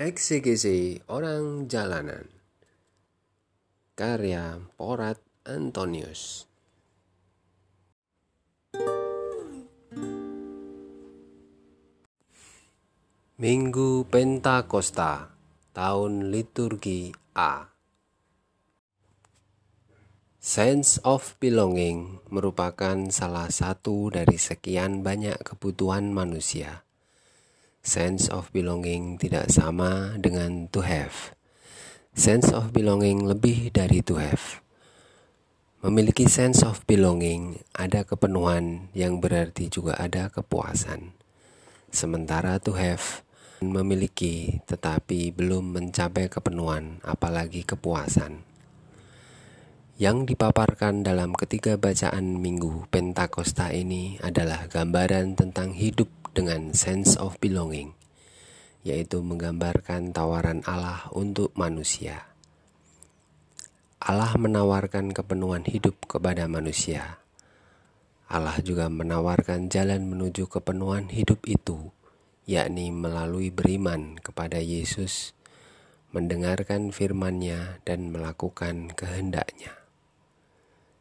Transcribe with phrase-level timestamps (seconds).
[0.00, 2.24] Eksekusi Orang Jalanan.
[3.92, 6.48] Karya Porat Antonius.
[13.36, 15.36] Minggu Pentakosta
[15.76, 17.68] Tahun Liturgi A.
[20.40, 26.88] Sense of belonging merupakan salah satu dari sekian banyak kebutuhan manusia
[27.80, 31.32] Sense of belonging tidak sama dengan to have.
[32.12, 34.60] Sense of belonging lebih dari to have.
[35.80, 41.16] Memiliki sense of belonging ada kepenuhan yang berarti juga ada kepuasan.
[41.88, 43.24] Sementara to have
[43.64, 48.44] memiliki tetapi belum mencapai kepenuhan apalagi kepuasan.
[49.96, 57.34] Yang dipaparkan dalam ketiga bacaan Minggu Pentakosta ini adalah gambaran tentang hidup dengan sense of
[57.42, 57.90] belonging,
[58.86, 62.30] yaitu menggambarkan tawaran Allah untuk manusia.
[64.00, 67.20] Allah menawarkan kepenuhan hidup kepada manusia.
[68.30, 71.90] Allah juga menawarkan jalan menuju kepenuhan hidup itu,
[72.46, 75.36] yakni melalui beriman kepada Yesus,
[76.14, 79.76] mendengarkan firman-Nya, dan melakukan kehendaknya.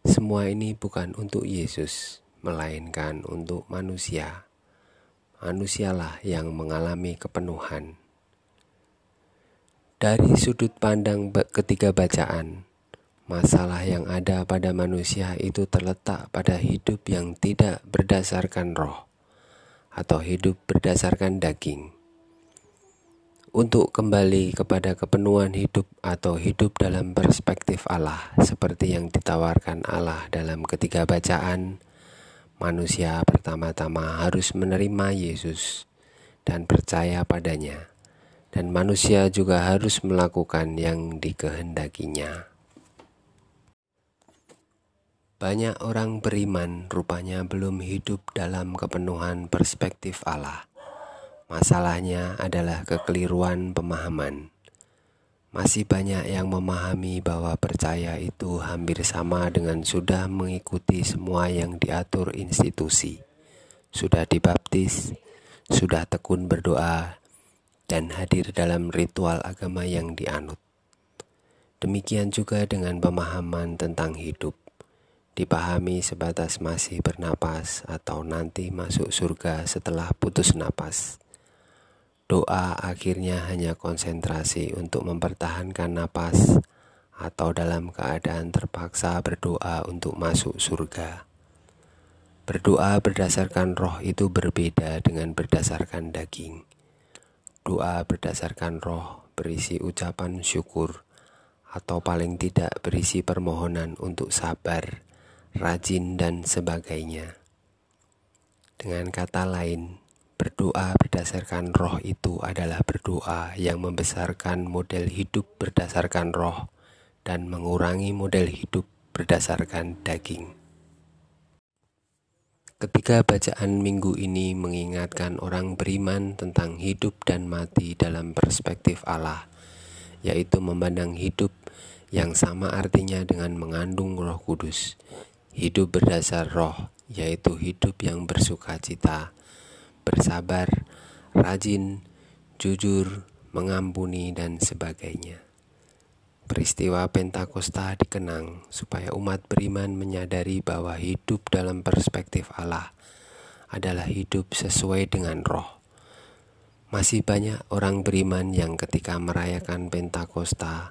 [0.04, 4.49] Semua ini bukan untuk Yesus, melainkan untuk manusia
[5.40, 7.96] manusialah yang mengalami kepenuhan.
[10.00, 12.68] Dari sudut pandang ketiga bacaan,
[13.28, 19.08] masalah yang ada pada manusia itu terletak pada hidup yang tidak berdasarkan roh
[19.96, 21.92] atau hidup berdasarkan daging.
[23.50, 30.62] Untuk kembali kepada kepenuhan hidup atau hidup dalam perspektif Allah, seperti yang ditawarkan Allah dalam
[30.68, 31.82] ketiga bacaan,
[32.60, 35.88] manusia pertama-tama harus menerima Yesus
[36.44, 37.88] dan percaya padanya,
[38.52, 42.52] dan manusia juga harus melakukan yang dikehendakinya.
[45.40, 50.68] Banyak orang beriman rupanya belum hidup dalam kepenuhan perspektif Allah.
[51.48, 54.52] Masalahnya adalah kekeliruan pemahaman.
[55.50, 62.38] Masih banyak yang memahami bahwa percaya itu hampir sama dengan sudah mengikuti semua yang diatur
[62.38, 63.18] institusi,
[63.90, 65.10] sudah dibaptis,
[65.66, 67.18] sudah tekun berdoa,
[67.90, 70.62] dan hadir dalam ritual agama yang dianut.
[71.82, 74.54] Demikian juga dengan pemahaman tentang hidup,
[75.34, 81.18] dipahami sebatas masih bernapas atau nanti masuk surga setelah putus napas.
[82.30, 86.62] Doa akhirnya hanya konsentrasi untuk mempertahankan napas
[87.18, 91.26] atau dalam keadaan terpaksa berdoa untuk masuk surga.
[92.46, 96.70] Berdoa berdasarkan roh itu berbeda dengan berdasarkan daging.
[97.66, 101.02] Doa berdasarkan roh berisi ucapan syukur
[101.70, 105.06] atau paling tidak berisi permohonan untuk sabar,
[105.54, 107.38] rajin, dan sebagainya.
[108.80, 109.99] Dengan kata lain,
[110.40, 116.72] Berdoa berdasarkan roh itu adalah berdoa yang membesarkan model hidup berdasarkan roh
[117.28, 120.56] dan mengurangi model hidup berdasarkan daging.
[122.80, 129.52] Ketika bacaan minggu ini mengingatkan orang beriman tentang hidup dan mati dalam perspektif Allah,
[130.24, 131.52] yaitu memandang hidup
[132.16, 134.96] yang sama artinya dengan mengandung Roh Kudus.
[135.52, 139.36] Hidup berdasar roh, yaitu hidup yang bersuka cita,
[140.10, 140.90] bersabar,
[141.38, 142.02] rajin,
[142.58, 145.46] jujur, mengampuni, dan sebagainya.
[146.50, 152.90] Peristiwa Pentakosta dikenang supaya umat beriman menyadari bahwa hidup dalam perspektif Allah
[153.70, 155.78] adalah hidup sesuai dengan roh.
[156.90, 160.90] Masih banyak orang beriman yang ketika merayakan Pentakosta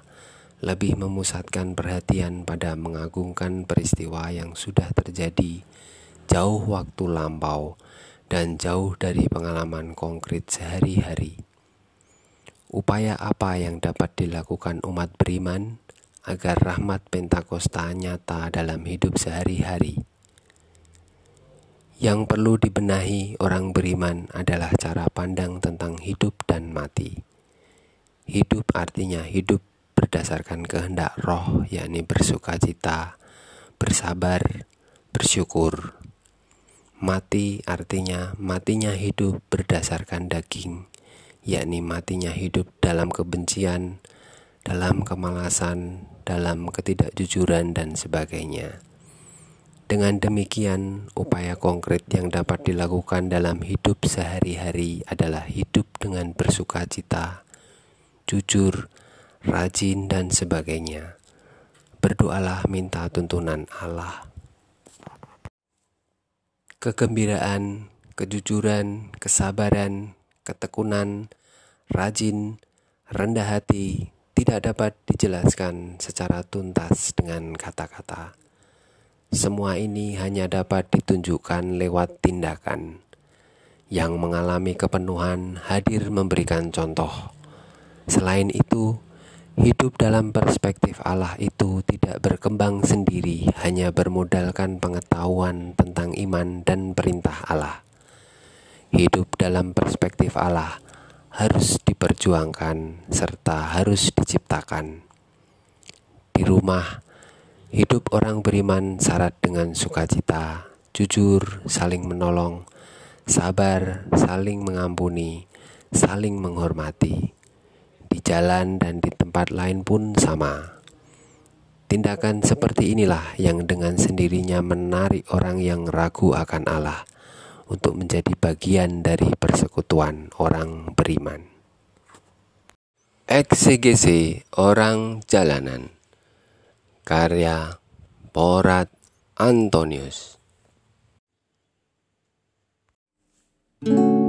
[0.63, 5.63] lebih memusatkan perhatian pada mengagungkan peristiwa yang sudah terjadi
[6.31, 7.75] jauh waktu lampau
[8.29, 11.41] dan jauh dari pengalaman konkret sehari-hari.
[12.69, 15.81] Upaya apa yang dapat dilakukan umat beriman
[16.29, 20.05] agar rahmat Pentakosta nyata dalam hidup sehari-hari?
[21.99, 27.19] Yang perlu dibenahi orang beriman adalah cara pandang tentang hidup dan mati.
[28.29, 29.59] Hidup artinya hidup
[29.97, 33.19] berdasarkan kehendak roh, yakni bersuka cita,
[33.75, 34.63] bersabar,
[35.11, 35.98] bersyukur,
[36.99, 40.83] Mati artinya matinya hidup berdasarkan daging,
[41.47, 44.03] yakni matinya hidup dalam kebencian,
[44.67, 48.83] dalam kemalasan, dalam ketidakjujuran, dan sebagainya.
[49.87, 57.47] Dengan demikian, upaya konkret yang dapat dilakukan dalam hidup sehari-hari adalah hidup dengan bersuka cita,
[58.27, 58.91] jujur,
[59.47, 61.15] rajin, dan sebagainya.
[62.03, 64.28] Berdoalah minta tuntunan Allah.
[66.79, 70.15] Kegembiraan, kejujuran, kesabaran,
[70.47, 71.27] ketekunan,
[71.91, 72.63] rajin,
[73.11, 78.31] rendah hati tidak dapat dijelaskan secara tuntas dengan kata-kata.
[79.27, 83.03] Semua ini hanya dapat ditunjukkan lewat tindakan.
[83.91, 87.11] Yang mengalami kepenuhan hadir memberikan contoh.
[88.07, 88.95] Selain itu,
[89.59, 97.43] hidup dalam perspektif Allah itu tidak berkembang sendiri, hanya bermodalkan pengetahuan tentang iman dan perintah
[97.43, 97.83] Allah.
[98.95, 100.79] Hidup dalam perspektif Allah
[101.35, 105.03] harus diperjuangkan serta harus diciptakan.
[106.31, 107.03] Di rumah,
[107.75, 112.63] hidup orang beriman syarat dengan sukacita, jujur, saling menolong,
[113.27, 115.51] sabar, saling mengampuni,
[115.91, 117.38] saling menghormati.
[118.09, 120.81] Di jalan dan di tempat lain pun sama.
[121.85, 127.05] Tindakan seperti inilah yang dengan sendirinya menarik orang yang ragu akan Allah
[127.69, 131.59] untuk menjadi bagian dari persekutuan orang beriman.
[133.29, 135.93] Eksegese Orang Jalanan
[137.05, 137.77] Karya
[138.33, 138.89] Porat
[139.37, 140.41] Antonius
[143.85, 144.28] thank you